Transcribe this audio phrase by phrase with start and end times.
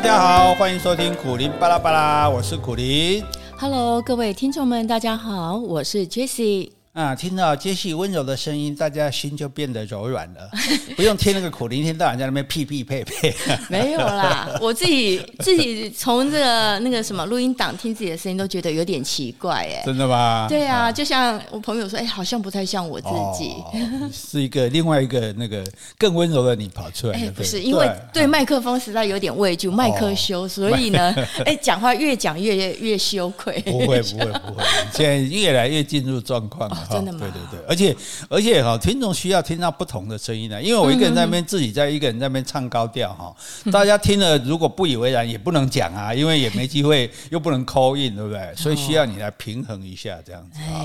[0.00, 3.22] 大家好，欢迎收听苦林巴拉巴拉，我是苦林。
[3.58, 6.70] Hello，各位听众们，大家好，我是 Jessie。
[6.92, 10.50] 啊，听到杰西温柔的声音，大家心就变得柔软了，
[10.96, 13.32] 不用听那个苦苓，一天到晚在那边屁屁呸呸。
[13.70, 19.82] 没有啦，我自己自己从这个那个什么录音档听自己的声音，都觉得有点奇怪哎。
[19.84, 20.46] 真的吗？
[20.48, 23.50] 对啊，就像我朋友说，哎，好像不太像我自己。
[23.72, 25.64] 哦、是一个另外一个那个
[25.96, 27.16] 更温柔的你跑出来。
[27.16, 31.14] 哎，不是，因为对麦克风实在有点畏惧，麦克羞，所以呢，
[31.46, 33.60] 哎，讲话越讲越越羞愧。
[33.60, 36.88] 不会不会不会，现在越来越进入状况了。
[36.90, 37.18] 真的吗？
[37.20, 37.96] 对对对，而且
[38.28, 43.34] 而且哈，听众需要听到不同的声音呢，因为我一个人在那边自己在一个人在那边唱高调哈，
[43.70, 48.54] 大家听了如果不以为然也不能讲啊， 因为也没机会，又不能 call in，对不对？
[48.56, 50.82] 所以需要你来平衡一下这样子啊。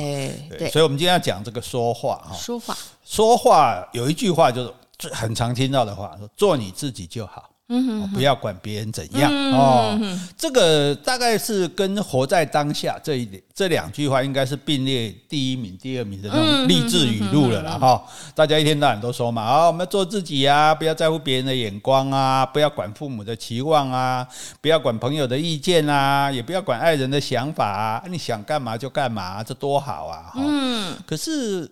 [0.57, 4.63] 对，所以我们今天要讲这个说话哈，说话说话有一句话就
[4.99, 7.49] 是很常听到的话，说做你自己就好。
[7.67, 9.99] 嗯哼，不要管别人怎样哦。
[10.37, 18.05] 这个大概是跟活在当下这一点，这两句话应该是并列第一名、第二名的那种励志语录了啦哈。
[18.35, 24.27] 大家一天到晚都说嘛，啊，我们要做自己啊，不要在乎别人的眼光啊，不要管父母的期望啊，
[24.61, 30.31] 不要管朋友的意见啊，也不要管爱人的想法啊，你想干嘛就干嘛，这多好啊。
[30.35, 31.67] 嗯，可是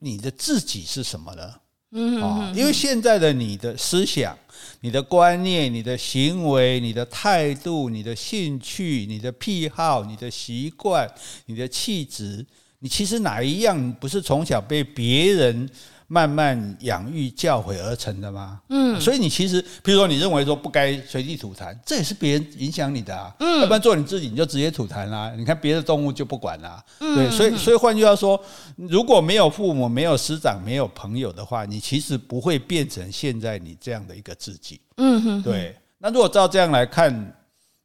[0.00, 1.54] 你的自己是什么呢？
[1.92, 4.36] 嗯，因为现在的你的思想。
[4.82, 11.10] 你的观念、你的行为、你的态度、你的兴趣、你的癖好、你的习惯、
[11.46, 12.44] 你的气质，
[12.78, 15.68] 你其实哪一样不是从小被别人
[16.12, 18.60] 慢慢养育教诲而成的吗？
[18.68, 23.32] 嗯，所以你其实，比如说你认为说不该随地吐痰，这也是别人影响你的啊。
[23.38, 25.32] 嗯，要不然做你自己，你就直接吐痰啦。
[25.36, 26.84] 你看别的动物就不管啦。
[26.98, 28.42] 嗯，对，所以所以换句话说，
[28.74, 34.80] 如果没有父母、没有师长、没有朋友的话，你其实不会变成现在你这样的一个自己。
[34.96, 35.76] 嗯哼，对。
[35.98, 37.36] 那如果照这样来看，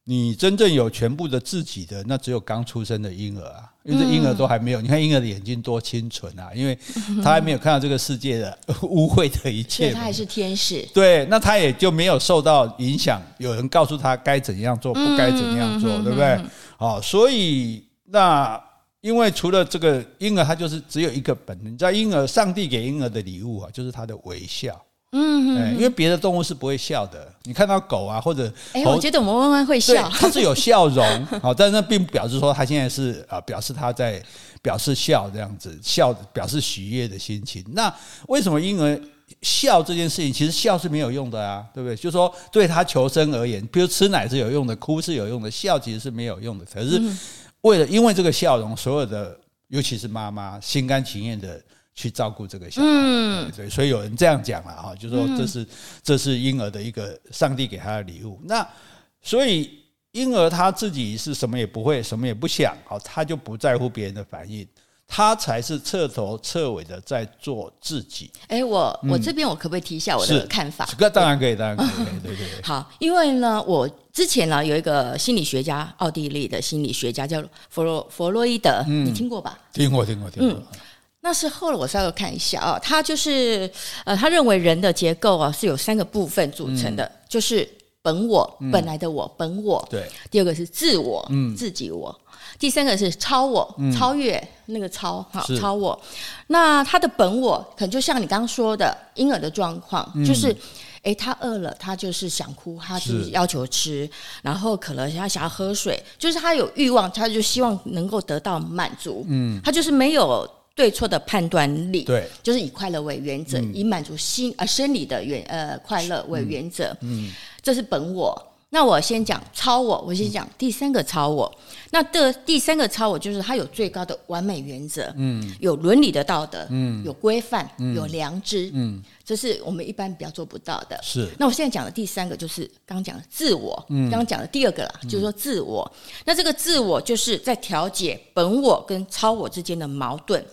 [0.03, 3.69] 你真正有全部的自己的，那只有刚出生的婴儿啊。
[3.85, 6.50] 因为这婴儿都还没有，你看婴儿的眼睛多清纯啊！
[6.56, 6.75] 因为
[7.23, 10.84] 他还没有看到这个世界的污秽的一切，他还是天使。
[10.91, 13.22] 对，那他也就没有受到影响。
[13.38, 16.40] 有人告诉他该怎样做，不该怎样做，对不对？
[16.78, 18.59] 好，所以那
[19.01, 21.72] 因为除了这个婴儿，他就是只有一个本能。
[21.72, 24.84] 你知道婴儿，上帝给婴儿的礼物啊，就是他的微笑。
[25.12, 27.25] 嗯嗯，因为别的动物是不会笑的。
[27.45, 34.22] 你看到狗啊，或者哎，我觉得我们弯弯会笑，它是有笑容， 好，但是那并不表示说它现在是啊，表示它在
[34.61, 37.63] 表示笑这样子，笑表示喜悦的心情。
[37.73, 37.94] 那
[38.28, 39.00] 为什么婴儿
[39.41, 41.95] 笑这件事情，其实笑是没有用的啊，对不对？
[41.95, 46.66] 就是说对他求生而言，比如吃奶是有用的，哭是有用的，笑其实是没有用的。
[46.66, 47.01] 可是
[47.62, 51.62] 为了因为这个笑容，所有的尤其是妈妈心甘情愿的。
[51.95, 55.66] 去照顾这个小孩，嗯，对，所以有人这样讲了哈，就说这是
[56.03, 58.38] 这是婴儿的一个上帝给他的礼物。
[58.44, 58.67] 那
[59.22, 59.79] 所以
[60.11, 64.67] 婴儿他自己是什么也不会，什么也不想，好，他就不在乎别人的反应，
[65.07, 68.29] 他才是彻头彻尾的在做自己。
[68.47, 70.85] 哎，我我这边我可不可以提一下我的看法？
[70.89, 72.62] 这个当然可以，当然可以，对对对。
[72.63, 79.57] 好，因为呢，我之前呢有一个心理学家，奥地利的心理学家叫弗洛弗洛伊德，你听过吧？
[79.72, 80.62] 听过，听过，听过。
[81.25, 83.68] 那是后来我稍微看一下啊，他就是
[84.03, 87.68] 呃，他认为人的结构啊是有三个部分组成的，嗯、就是
[88.03, 89.84] 本我、嗯、本来的我、本我。
[89.90, 90.08] 对。
[90.30, 92.16] 第二个是自我，嗯，自己我。
[92.59, 96.00] 第三个是超我，嗯、超越那个超哈，超我。
[96.46, 100.56] 那他的本我可能就像你刚刚说的婴儿的状况，嗯、就是
[101.02, 104.07] 哎，他饿了，他就是想哭，他就是要求吃，
[104.44, 109.25] 然后渴了，他想要喝水，就是他有欲望，他就希望能够得到满足。
[109.28, 110.47] 嗯，他就是没有。
[110.75, 117.31] 对错的判断力，对，就是以快乐为原则，嗯、以满足心呃生理的原呃快乐为原则，嗯，嗯，
[117.62, 118.52] 这是本我。
[118.72, 121.50] 那我先讲超我，我先讲第三个超我。
[121.56, 131.00] 嗯、那的第三个超我就是它有最高的完美原则，嗯，有伦理的道德，嗯，有规范，嗯、有良知，嗯，这是我们一般比较做不到的。
[131.01, 131.30] 是。
[131.39, 135.89] 那我现在讲的第三个就是刚讲的自我，嗯，刚刚讲的第二个啦，就是说自我。
[135.95, 140.44] 嗯、那这个自我就是在调节本我跟超我之间的矛盾。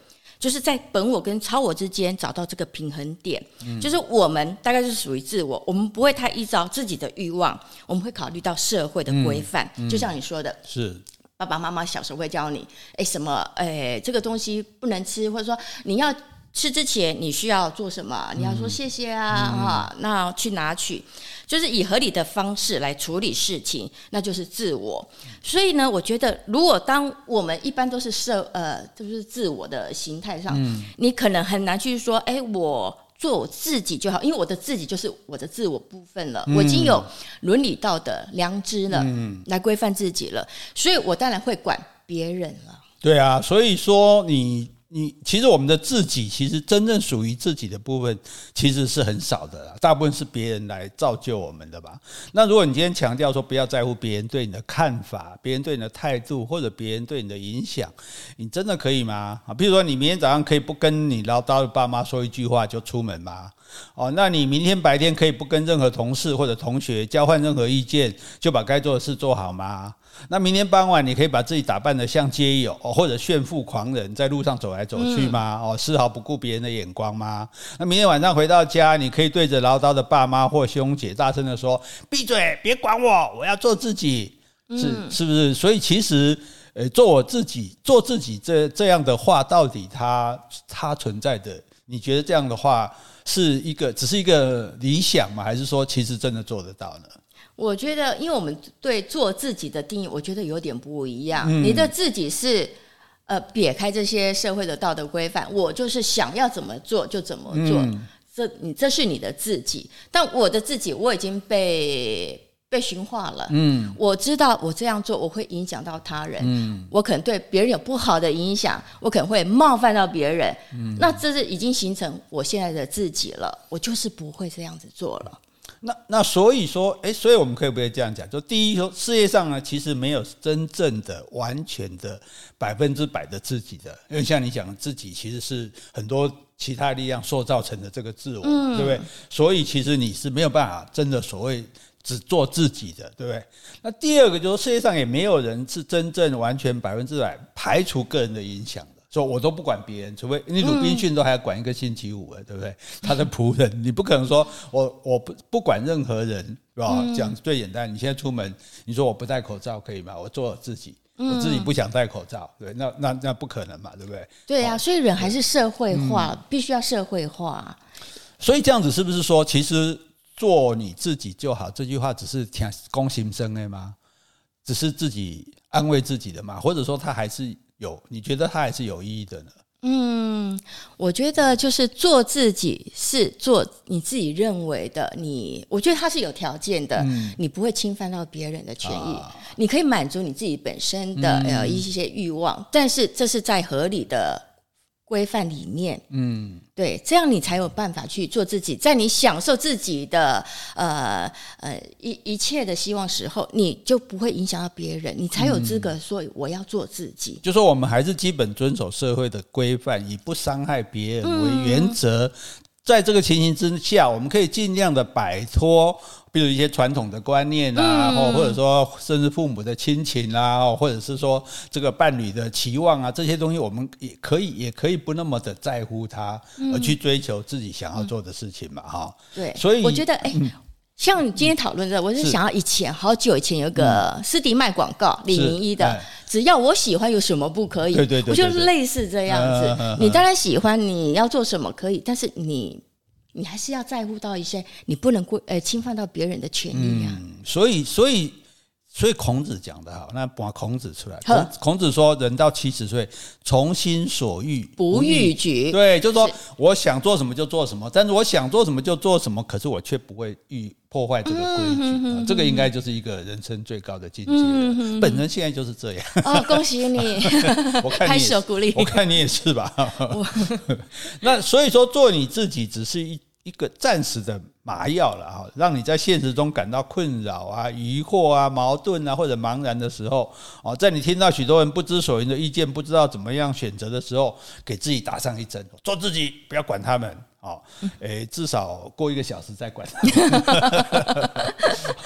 [0.43, 7.57] 就是在本我跟超我之间找到这个平衡点，嗯、就是我们大概是属于自我，我们不会太依照自己的欲望，
[7.87, 9.71] 我们会考虑到社会的规范。
[9.89, 11.01] 就像你说的，是。
[11.37, 12.67] 爸爸妈妈小时候会教你，
[12.97, 16.13] 哎，什么，哎，这个东西不能吃，或者说你要
[16.53, 18.33] 吃之前你需要做什么？
[18.37, 21.03] 你要说谢谢啊，哈、嗯，那去拿取。
[21.47, 25.07] 就是以合理的方式来处理事情，那就是自我。
[25.43, 37.05] 所以呢，我觉得如果当我们一般都是社呃，就是自我的形态上，嗯、你可能很难去说，哎，我做我自己就好，因为我的自己就是我的自我部分了，嗯、我已经有
[37.41, 42.79] 伦理道德、良知了，嗯、来规范自己了，所以我当然会管别人了。
[43.01, 44.71] 对啊，所以说你。
[44.95, 48.19] 你其实我们的自己，其实真正属于自己的部分，
[48.55, 51.99] 其实是很少的啦，大部分是别人来造就我们的吧。
[52.33, 57.91] 那如果你今天强调说不要在乎别人对你的看法、别人对你的态度或者别人对你的影响，
[58.37, 59.41] 你真的可以吗？
[59.47, 63.51] 啊，比如说你明天早上可以不跟你唠叨的爸妈说一句话就出门吗？
[63.95, 69.95] 哦，那你明天白天可以不跟任何同事或者同学交换任何意见，就把该做的事做好吗？
[70.29, 75.61] 那明天傍晚，你可以把自己打扮得像街友或者炫富狂人，在路上走来走去吗？
[75.63, 77.49] 哦，丝毫不顾别人的眼光吗？
[77.79, 84.39] 那明天晚上回到家，你可以对着唠叨的爸妈或兄姐大声的说：“闭嘴，别管我，我要做自己。”
[84.71, 85.53] 是是不是？
[85.53, 86.39] 所以其实，
[86.73, 91.63] 呃，做我自己，做自己这这样的话，到底它它存在的？
[91.85, 92.91] 你觉得这样的话
[93.27, 95.45] 是一个只是一个理想吗？
[95.45, 97.09] 还是说其实真的做得到呢？
[97.55, 101.47] 我觉得，因为我们对做自己的定义，我觉得有点不一样。
[101.49, 102.69] 嗯、你的自己是
[103.27, 107.79] 呃，撇开这些社会的道德规范，我就是想要怎么做就怎么做。
[107.79, 113.47] 嗯、这你这是你的自己，但我的自己我已经被被驯化了。
[113.51, 116.43] 嗯，我知道我这样做我会影响到他人。
[116.45, 120.55] 嗯，我可能对别人有不好的影响，我可能会冒犯到别人。
[120.75, 123.57] 嗯，那这是已经形成我现在的自己了。
[123.69, 125.39] 我就是不会这样子做了。
[125.85, 128.29] 那那所以说，诶，所以我们可以不可以这样讲？
[128.31, 132.21] 就第一说，世界上呢，其实没有真正的、完全的、
[132.57, 139.01] 百分之百的自己的，因为像你讲的自己，其实是很多其他力量塑造成的这个自我，嗯、对不对？
[139.29, 141.65] 所以其实你是没有办法真的所谓
[142.01, 143.45] 只做自己的，对不对？
[143.83, 148.87] 那第二个就是世界上也没有人是真正完全百分之百排除个人的影响。
[149.13, 152.75] 说我都不管别人，除非你鲁滨逊都还要管一个星期五，对不对？
[153.03, 156.43] 他的仆人，你不可能说 我我不不管任何人，
[156.75, 157.05] 是吧？
[157.15, 158.55] 讲最简单，你现在出门，
[158.87, 160.17] 你说我不戴口罩可以吗？
[160.17, 164.27] 我做我自己，我自己不想戴口罩，对，那那那不可能嘛，对不对？
[164.47, 167.77] 对啊，所以人还是社会化，必须要社会化。
[168.39, 169.99] 所以这样子是不是说，其实
[170.39, 171.71] 做你自己就好？
[171.71, 173.95] 这句话只是讲公心生的吗？
[174.65, 176.59] 只是自己安慰自己的嘛？
[176.59, 177.55] 或者说他还是？
[177.83, 179.51] 有，你觉得它还是有意义的呢？
[179.85, 180.57] 嗯，
[180.97, 194.41] 我觉得就是做自己是做你自己认为的，你我觉得它是有条件的，嗯、你不会侵犯到别人的权益，啊、你可以满足你自己本身的呃一些欲望，嗯、但是这是在合理的。
[195.13, 200.43] 规范里面，嗯，对，这样你才有办法去做自己，在你享受自己的
[200.75, 207.39] 呃呃一一切的希望时候，你就不会影响到别人，你才有资格说我要做自己。
[207.43, 212.27] 就说我们还是基本遵守社会的规范，以不伤害别人为原则。
[212.27, 212.33] 嗯
[212.85, 215.97] 在这个情形之下，我们可以尽量的摆脱，
[216.33, 226.41] 比如一些传统的观念啊，或或者说甚至父母的亲情啊，或者是说这个伴侣的期望啊，这些东西我们也可以也可以不那么的在乎它，
[226.75, 229.15] 而去追求自己想要做的事情嘛，哈。
[229.33, 230.35] 对，所以我觉得，哎，
[230.97, 236.01] 像你今天讨论的，我是想要以前好久以前有个斯迪麦广告，李明一的。
[236.33, 237.95] 只要我喜欢，有什么不可以？
[237.95, 239.97] 对对对，我就是类似这样子。
[240.01, 242.83] 你当然喜欢，你要做什么可以，但是你
[243.33, 247.21] 你还是要在乎到一些，你不能过呃侵犯到别人的权益啊。
[247.45, 248.33] 所以，所以。
[248.95, 251.19] 所以孔子讲的好，那把孔子出来。
[251.25, 253.09] 孔孔子说：“人到七十岁，
[253.43, 262.27] 从心所欲不逾矩。”对，就是说我想做什么就做什么，但是我想做什么就做什么，可是我却不会欲破坏这个规矩。
[262.27, 265.01] 这个应该就是一个人生最高的境界了。
[265.01, 266.07] 本人现在就是这样。
[266.25, 266.99] 哦，恭喜你！
[267.83, 268.75] 我看你拍手鼓励。
[268.77, 269.73] 我看你也是吧？
[271.23, 274.41] 那所以说，做你自己只是一一个暂时的。
[274.65, 280.33] 麻药了哈，让你在现实中感到困扰啊、疑惑啊、矛盾啊或者茫然的时候，
[280.63, 287.61] 哦，在你听到许多人不知所云的意见，不知道怎么样选择的时候，给自己打上一针，做自己，不要管他们，哦，
[287.99, 290.43] 诶，至少过一个小时再管他们。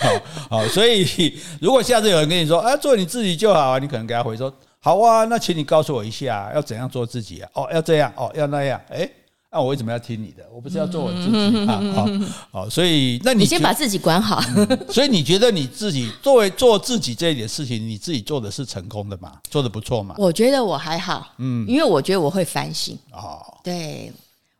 [0.00, 0.22] 好，
[0.56, 4.50] 好，所以如果下次有人跟你说，啊，做你自己就好啊，你可能给他回说，
[4.80, 7.50] 好啊，那请你告诉我一下，要怎样做自己啊？
[7.52, 9.12] 哦，要这样，哦，要那样，诶。
[9.56, 10.46] 那我为什么要听你的？
[10.54, 11.80] 我不是要做我自己啊！
[11.94, 12.06] 好，
[12.52, 14.38] 好，所以那你，你先把自己管好。
[14.90, 19.32] 所以你觉得你自己作为做自己这一点事情，你自己做的是成功的吗？
[19.48, 20.14] 做的不错吗？
[20.18, 22.98] 我觉得我还好，嗯，因为我觉得我会反省。
[23.12, 24.12] 哦，对，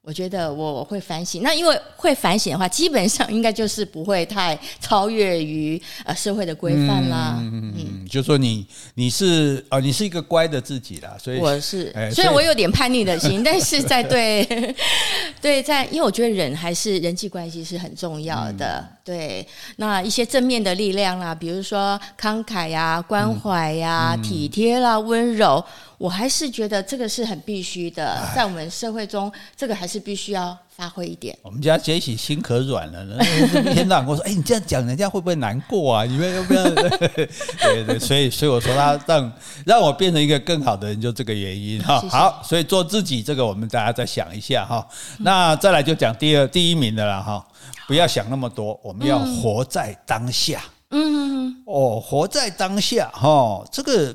[0.06, 1.42] 我觉得我会反省。
[1.42, 7.38] 那因为会反省的话，基本上应该就是不会太超越于呃社会的规范啦。
[7.40, 8.06] 嗯嗯。
[8.08, 14.46] 就说你你是啊，你是一个乖的自己啦，所以我是，虽然我有点叛逆的心，但是在对
[15.42, 25.64] 对在，因为我觉得人还是人际关系是很重要的，嗯、对，那一些正面的力量啦，比如说慷慨呀、关怀呀、嗯、体贴啦、温柔。
[25.98, 31.36] 我还是觉得这个是很必须的，在我们社会中，这个还是必须要发挥一点。
[31.42, 36.04] 我们家杰西心可软了，一 天到晚跟我说：“哎，你这样讲，人家会不会难过啊？
[36.04, 39.32] 你们要不要？” 对对，所以所以我说他让
[39.64, 41.98] 让我变成一个更好的人，就这个原因哈。
[42.10, 44.86] 好，所以做自己这个，我们大家再想一下哈。
[45.20, 47.46] 那再来就讲第二第一名的了哈，
[47.88, 50.62] 不要想那么多，我们要活在当下。
[50.90, 54.14] 嗯哦，活在当下哈，这个。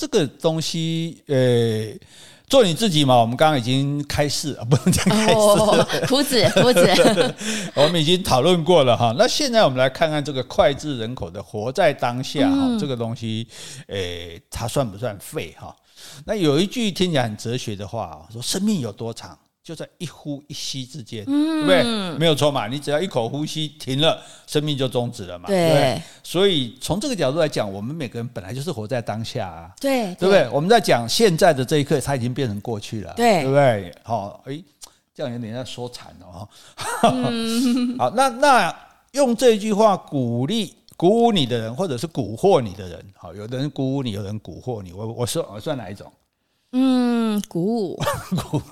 [0.00, 2.00] 这个东西，呃、欸，
[2.48, 3.14] 做你自己嘛。
[3.20, 7.34] 我们刚刚已经开始，不能讲开始，哦、夫子，胡子，
[7.76, 9.14] 我们已经讨论过了哈。
[9.18, 13.46] 那现在我们来看看这个脍炙人口的“活在当下”哈、嗯，这个东西，
[13.88, 15.76] 诶、欸，它算不算废哈？
[16.24, 19.38] 那有一句听起来很哲学的话，说生命有多长？
[19.62, 21.84] 就在一呼一吸之间，对不对？
[22.18, 25.48] 没有错嘛，你只要一口呼吸停了，生命就终止了嘛。
[25.48, 29.70] 对，所以从这个角度来讲，我们每个人本来就是活在当下啊。
[29.78, 30.48] 对，对不对？
[30.48, 33.12] 我们在讲现在的这一刻，它已经变成过去了。
[33.14, 33.94] 对，对不对？
[34.02, 34.60] 好，哎，
[35.14, 36.48] 这样有点在说惨了哈。
[37.98, 38.74] 好，那那
[39.12, 44.92] 用这句话鼓励、鼓舞你的人，或者是蛊惑你的人，好，有的人鼓舞你，有人蛊惑你。
[44.92, 46.10] 我我说我算哪一种？
[46.72, 48.00] 嗯，鼓舞，
[48.50, 48.62] 鼓舞。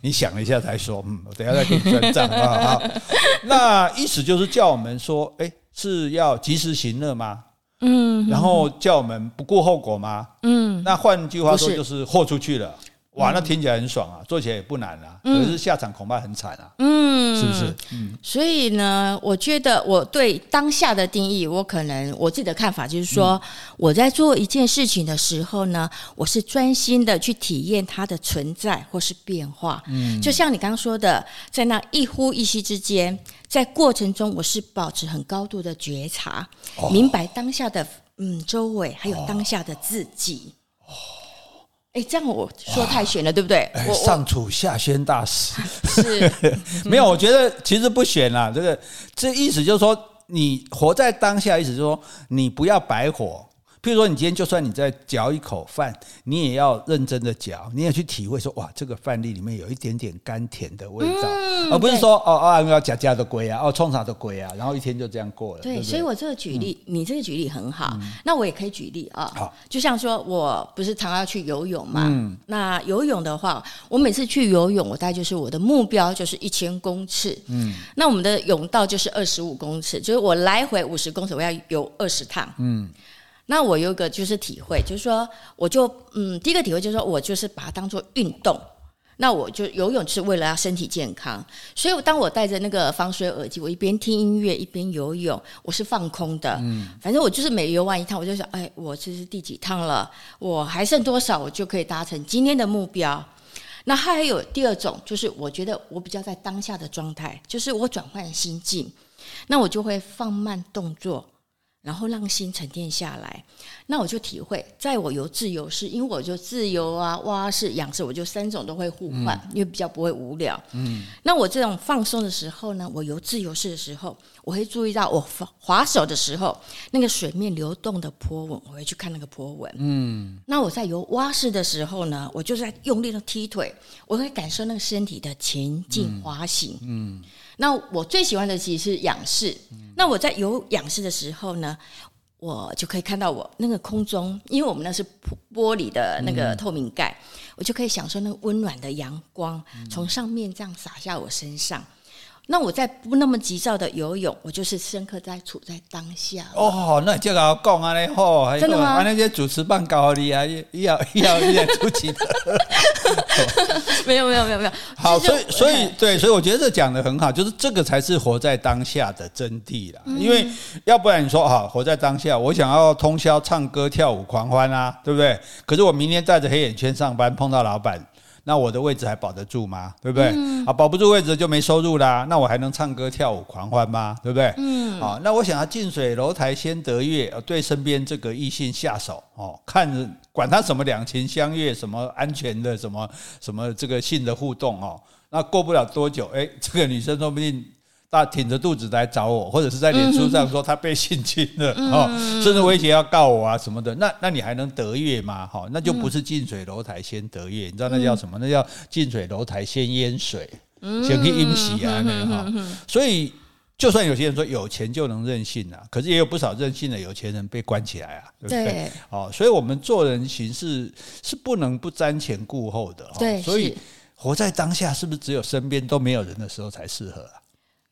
[0.00, 2.80] 你想了一下才说，嗯，我等一下再给你算账啊。
[3.44, 7.44] 那意思就是叫我们说，哎，是要及时行乐吗？
[7.82, 10.26] 嗯，然后叫我们不顾后果吗？
[10.42, 12.74] 嗯，那换句话说就是豁出去了。
[13.16, 17.74] 哇，那听起来很爽啊，做起来也不难啊，可是下场恐怕很惨啊，嗯，是不是？
[17.92, 23.40] 嗯，所以呢，我觉得我对当下的定义，我可能我自己的看法就是说，
[23.78, 33.18] 我在做一件事情的时候呢，我是专心的去体验它的存在或是变化，嗯，就像你刚刚说的，在那一呼一吸之间，
[33.48, 36.46] 在过程中，我是保持很高度的觉察，
[36.92, 37.86] 明白当下的
[38.18, 40.52] 嗯周围，还有当下的自己。
[41.96, 43.70] 哎，这样我说太玄了，对不对？
[44.04, 45.54] 上楚下宣大使
[45.88, 46.30] 是
[46.84, 48.52] 没有，我觉得其实不玄啦。
[48.54, 48.78] 这个
[49.14, 51.98] 这意思就是说，你活在当下，意思就是说，
[52.28, 53.45] 你不要白活。
[53.86, 65.62] 譬如说，你今天就算你在嚼一口饭，你也要认真的嚼，你也去体会说，哇，这个饭粒里面有一点点甘甜的味道，嗯、而不是说哦啊要夹夹的贵啊，哦冲啥的贵啊，然后一天就这样过了。
[65.62, 69.30] 对，所以我这个举例，嗯、你这个举例很好，嗯、那我也可以举例啊。
[69.36, 82.90] 好，就像说我不是常要去游泳嘛，嗯、那游泳的话，我每次去游泳，我大概就是我的目标就是一千公尺，嗯，那我们的泳道就是二十五公尺，就是我来回五十公尺，我要游二十趟，嗯。
[83.46, 88.60] 那我有一个就是体会，就是说，我就嗯，第一个体会就是说我就是把它当做运动。
[89.18, 91.42] 那我就游泳是为了要身体健康，
[91.74, 96.58] 所以当我戴着那个防水耳机，我一边听音乐一边游泳，我是放空的。
[96.60, 100.10] 嗯，反正我就是每游完一趟，我就想，哎，我这是第几趟了？
[100.38, 101.38] 我还剩多少？
[101.38, 103.24] 我就可以达成今天的目标。
[103.84, 108.92] 那还有第二种，就是我觉得我比较在当下的状态，就是我转换心境，
[109.46, 111.24] 那我就会放慢动作。
[111.86, 113.44] 然后让心沉淀下来，
[113.86, 120.60] 那我就体会，在我游自由式，因为我就自由啊、蛙式、仰式，我就三种都会互换，嗯、因为比较不会无聊。
[120.72, 124.16] 嗯，那我这种放松的时候呢，我游自由式的时候，
[124.46, 125.20] 我会注意到我
[125.58, 126.56] 划手的时候，
[126.92, 129.74] 那个水面流动的波纹，我会去看那个波纹。
[129.76, 133.74] 嗯，那我在游蛙式的时候呢，我就在用力的踢腿，
[134.06, 136.78] 我会感受那个身体的前进滑行。
[136.82, 137.18] 嗯。
[137.18, 137.22] 嗯
[137.56, 139.56] 那我最喜欢的其实是仰式。
[139.96, 141.76] 那我在游仰式的时候呢，
[142.38, 145.02] 我就可以看到我那个空中，因为我们那是
[145.52, 147.18] 玻璃的那个透明盖，
[147.56, 149.60] 我就可以享受那个温暖的阳光
[149.90, 151.84] 从上面这样洒下我身上。
[152.48, 156.44] 那我在不那么急躁的游泳，我就是深刻在处在当下。
[156.54, 159.02] 哦，那这个讲啊嘞，吼， 真的吗？
[159.02, 162.18] 那些主持办高你啊，要要要出奇的。
[164.06, 164.70] 没有没有没有没有。
[164.96, 170.00] 好，所以所以对，所以我觉得这讲的很好，就是这个才是活在当下的真谛啦。
[170.06, 170.46] 因为
[170.84, 175.36] 要不然你说啊，活在当下，我想要通宵唱歌跳舞狂欢啊，对不对？
[175.64, 178.00] 可是我明天带着黑眼圈上班，碰到老板。
[178.48, 179.92] 那我的位置还保得住吗？
[180.00, 180.28] 对不对？
[180.36, 182.24] 嗯、啊，保不住位置就没收入啦。
[182.30, 184.16] 那我还能唱歌跳舞狂欢吗？
[184.22, 184.54] 对不对？
[184.56, 185.00] 嗯。
[185.00, 193.10] 好，那我想要近水楼台先得月，对身边这个异性下手哦，看管他什么两情相悦，什么安全的，什么
[193.40, 195.00] 什么这个性的互动哦。
[195.28, 197.64] 那过不了多久，哎，这个女生说不定。
[198.16, 202.08] 大挺着肚子来找我，或者是在脸书上说他被性侵了哦，
[202.42, 205.46] 甚至威胁要告我啊什么的，那那你还能得月吗？
[205.46, 208.38] 哈，那就不是近水楼台先得月，你知道那叫什么？
[208.40, 210.48] 那叫近水楼台先淹水，
[210.80, 212.52] 先去淹死啊那哈。
[212.88, 213.30] 所以，
[213.76, 218.90] 就算有些人说有钱就能任性啊，可是也有不少任性的有钱人被关起来啊，对不对？
[219.10, 220.90] 哦，所以我们做人行事
[221.22, 223.06] 是不能不瞻前顾后的。
[223.18, 223.76] 对，所以
[224.14, 227.44] 活在当下，是不是只有身边都没有人的时候才适合啊？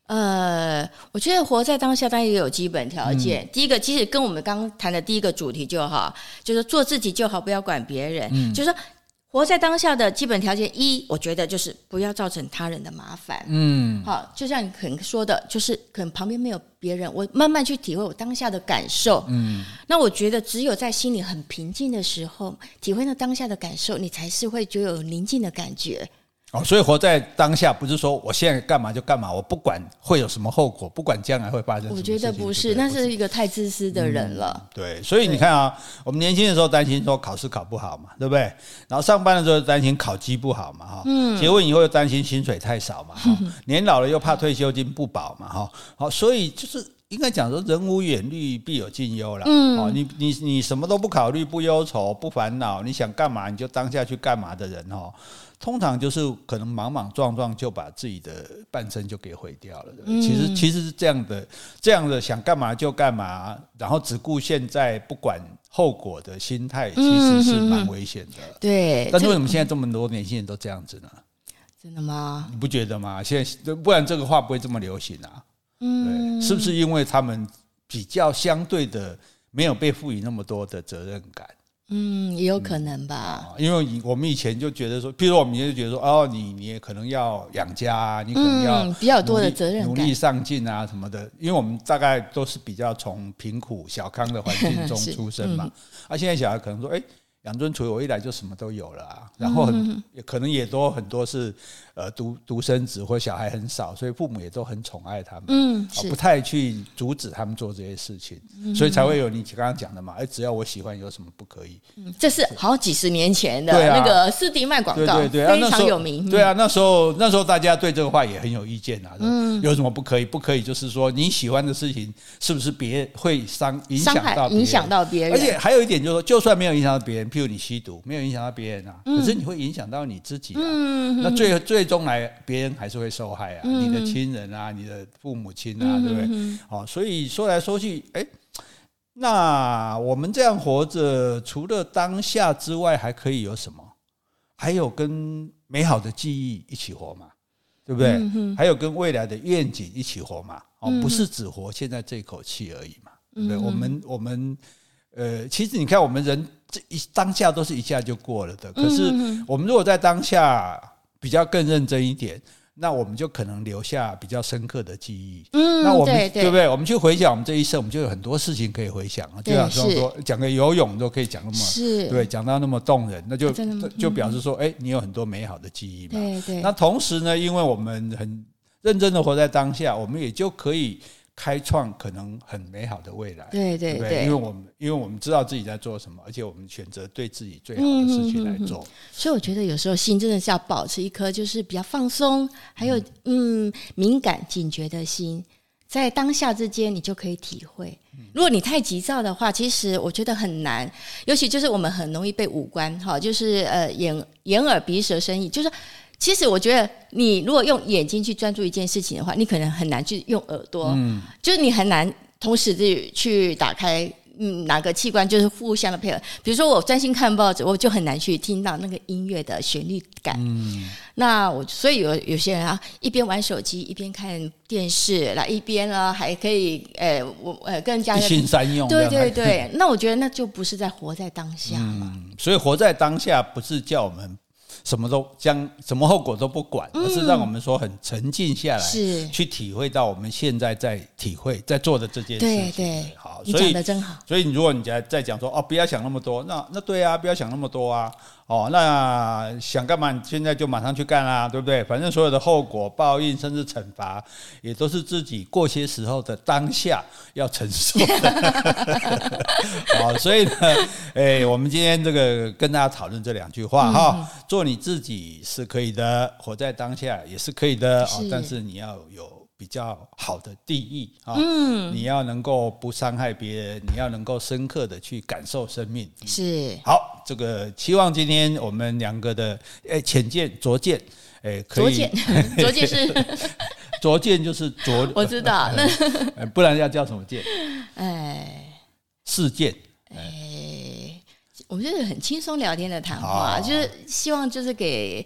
[0.07, 3.43] 呃，我觉得活在当下，当然也有基本条件。
[3.43, 8.29] 嗯、第一个，其实跟我们刚刚谈的第一个主题就好，就是做自己就好，不要管别人。
[8.31, 8.79] 嗯、就是说，
[9.27, 13.43] 活在当下的基本条件一，我觉得就是不要造成他人的麻烦。
[13.47, 19.25] 嗯，好，就像你可能说的，就是可能旁边没有别人，我慢慢去体会我当下的感受。
[19.27, 26.07] 嗯，那我觉得只有在心里很平静的时候，体会到当下的感受，你才是会觉得有宁静的感觉。
[26.55, 31.95] 哦，所以活在当下不是说我现在干嘛就干嘛，我不管会有什么后果，不管将来会发生什么。
[31.97, 34.55] 我觉得不是，那是一个太自私的人了。
[34.55, 38.41] 嗯、对，所以你看啊，我们年轻的时候担心说考试考不好嘛，对不对？
[38.87, 41.01] 然后上班的时候担心考绩不好嘛，哈。
[41.05, 41.37] 嗯。
[41.37, 43.37] 结婚以后又担心薪水太少嘛，哈。
[43.65, 45.71] 年老了又怕退休金不保嘛，哈。
[45.97, 46.85] 好，所以就是
[47.15, 49.43] 应该讲说，人无远虑，必有近忧啦。
[49.47, 49.79] 嗯。
[49.79, 55.11] 哦，你你你什么都不考虑，不忧愁，不烦恼，你想干嘛你就当下去干嘛的人，哦。
[55.57, 59.93] 通常就是可能莽莽撞撞就把自己的半生就给毁掉了。
[60.05, 61.47] 其实其实是这样的，
[61.79, 68.57] 这样的想干嘛就干嘛，然后只顾现在不管后果的心态，其实是蛮危险的。
[68.59, 69.09] 对。
[69.11, 71.09] 但是为什么现在这么多年轻人都这样子呢？
[71.81, 72.47] 真的吗？
[72.51, 73.23] 你不觉得吗？
[73.23, 75.41] 现在不然这个话不会这么流行啊。
[75.85, 76.41] 嗯。
[76.41, 77.47] 是不是因为他们
[77.87, 79.17] 比较相对的
[79.51, 81.47] 没有被赋予那么多的责任感？
[81.89, 83.53] 嗯，也有可能吧。
[83.59, 91.29] 因为我们以前就觉得说，譬如说我们以前就觉得说，哦，你你也可能要养家啊，你可能要比较多的责任，努力上进啊什么的。
[91.39, 95.71] 因为我们大概都是比较从贫苦小康的环境 中出生嘛。
[96.07, 97.01] 啊，现在小孩可能说，哎。
[97.45, 101.53] 养尊处优，我一来就什么都有了，啊，然后很也可能也都很多是
[101.93, 108.41] 呃独独生子或小孩很少，所以父母也都很宠爱他们，嗯，不太去阻止他们做这些事情，
[108.75, 111.79] 所以才会有你刚刚讲的嘛，哎，只要我喜欢，有什么不可以？
[112.17, 116.27] 这是好几十年前的那个斯迪麦广告，对对对，非常有名。
[116.27, 120.25] 对啊，那时候那时候大家对这个话也很有意见啊，嗯，有什么不可以？
[120.25, 125.33] 不可以就是说你喜欢的事情是不是别人会伤影响到影响到别人？
[125.33, 127.29] 而且还有一点就是说，就算没有影响到别人。
[127.35, 130.61] 譬如你吸毒，没有影响到别人啊，可是你会影响到你自己啊。
[131.21, 136.57] 那最最终来，别人还是会受害啊，你的亲人啊，你的父母亲啊，对不对？
[136.69, 138.25] 好，所以说来说去，哎，
[139.15, 143.83] 那我们这样活着，除了当下之外，还可以有什么？
[144.55, 147.27] 还有跟美好的记忆一起活嘛，
[147.83, 148.17] 对不对？
[148.55, 150.63] 还有跟未来的愿景一起活嘛？
[150.79, 153.11] 哦，不是只活现在这口气而已嘛？
[153.45, 154.57] 对，我们我们。
[155.17, 158.71] 呃，其实你看，我们人这一当下都是一下就过了的。
[158.73, 159.03] 可是，
[159.47, 160.81] 我们如果在当下
[161.19, 162.41] 比较更认真一点，
[162.73, 165.45] 那我们就可能留下比较深刻的记忆。
[165.53, 166.67] 嗯，那我们对，不对？
[166.67, 169.41] 我们去回想我们这一生，我们就有很多事情可以回想啊。
[169.41, 173.49] 就像说说讲个游泳都可以讲那么是对，讲到那么动人，那就
[173.97, 176.19] 就表示说，哎，你有很多美好的记忆嘛。
[176.19, 176.61] 对对。
[176.61, 178.45] 那同时呢，因为我们很
[178.81, 180.99] 认真的活在当下，我们也就可以。
[181.35, 188.87] 开创可能很美好的未来，对对对，因为我们因为我们知道自己在做什么，而且我们选择对自己最好的事情来做。
[189.11, 195.43] 所以我觉得有时候心真的是要保持一颗就是比较放松，还有嗯敏感警觉的心，
[195.87, 197.97] 在当下之间你就可以体会。
[198.33, 200.89] 如果你太急躁的话，其实我觉得很难，
[201.25, 205.69] 尤其就是我们很容易被五官哈，就是呃眼眼耳鼻舌身意，就是。
[206.17, 216.19] 其实我觉得，你如果用眼睛去专注一件事情的话，你可能很难去用耳朵，嗯，就是你很难同时去去打开，嗯，哪个器官就是互相的配合。
[216.43, 220.35] 比如说我专心看报纸，我就很难去听到那个音乐的旋律感。
[220.39, 228.87] 嗯，那我所以有有些人啊，一边玩手机一边看电视，来一边呢还可以，呃，我呃跟人家一心三用。
[228.87, 231.83] 对对对，那我觉得那就不是在活在当下了。
[231.83, 234.37] 嗯，所以活在当下不是叫我们。
[234.85, 242.71] 什么都将什么后果都不管，而是让我们说很沉静下来，是去体会到我们现在在体会在做的这件事情。
[242.71, 244.15] 对对，好，所以你讲的真好。
[244.25, 248.11] 所以你如果你在在讲说哦，不要想那么多，那那对啊，不要想那么多啊。
[248.47, 250.11] 哦，那想干嘛？
[250.11, 251.83] 你现在就马上去干啦，对不对？
[251.85, 254.23] 反正所有的后果、报应，甚至惩罚，
[254.61, 258.31] 也都是自己过些时候的当下要承受的。
[259.97, 260.53] 好， 所以呢，
[261.15, 269.34] 哎，我们今天这个跟大家讨论这两句话哈，做你自己是可以的，活在当下也是可以的哦，但是你要有。
[269.65, 271.33] 比比较好的定义啊。
[271.37, 276.09] 嗯，你要能够不伤害别人，你要能够深刻的去感受生命。
[276.27, 276.77] 是。
[276.85, 281.01] 好，这个期望今天我们两个的诶浅见拙见，
[281.41, 281.95] 诶可以。
[281.97, 282.11] 拙见，
[282.57, 283.13] 拙见是。
[284.01, 285.09] 拙见就是拙。
[285.15, 285.71] 我知道，
[286.37, 287.43] 那不然要叫什么见？
[287.95, 288.79] 哎，
[289.25, 289.73] 事件。
[290.15, 290.44] 哎，
[291.67, 295.25] 我们就是很轻松聊天的谈话，就是希望就是给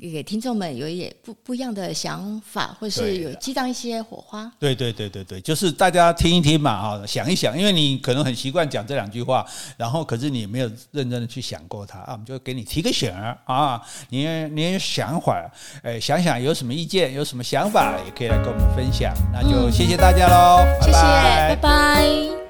[0.00, 4.50] 给听众们有一点不不一样的想法，或是有激荡一些火花。
[4.58, 15.50] 对对对对对，就是大家听一听嘛，啊，想一想，因为你可能很习惯讲这两句话，然后可是你没有认真的去想过它啊，我们就给你提个醒儿啊，你你有想法，
[15.82, 19.12] 哎，想想有什么意见，有什么想法，也可以来跟我们分享。
[19.32, 22.45] 那就谢谢大家喽，谢谢，拜拜。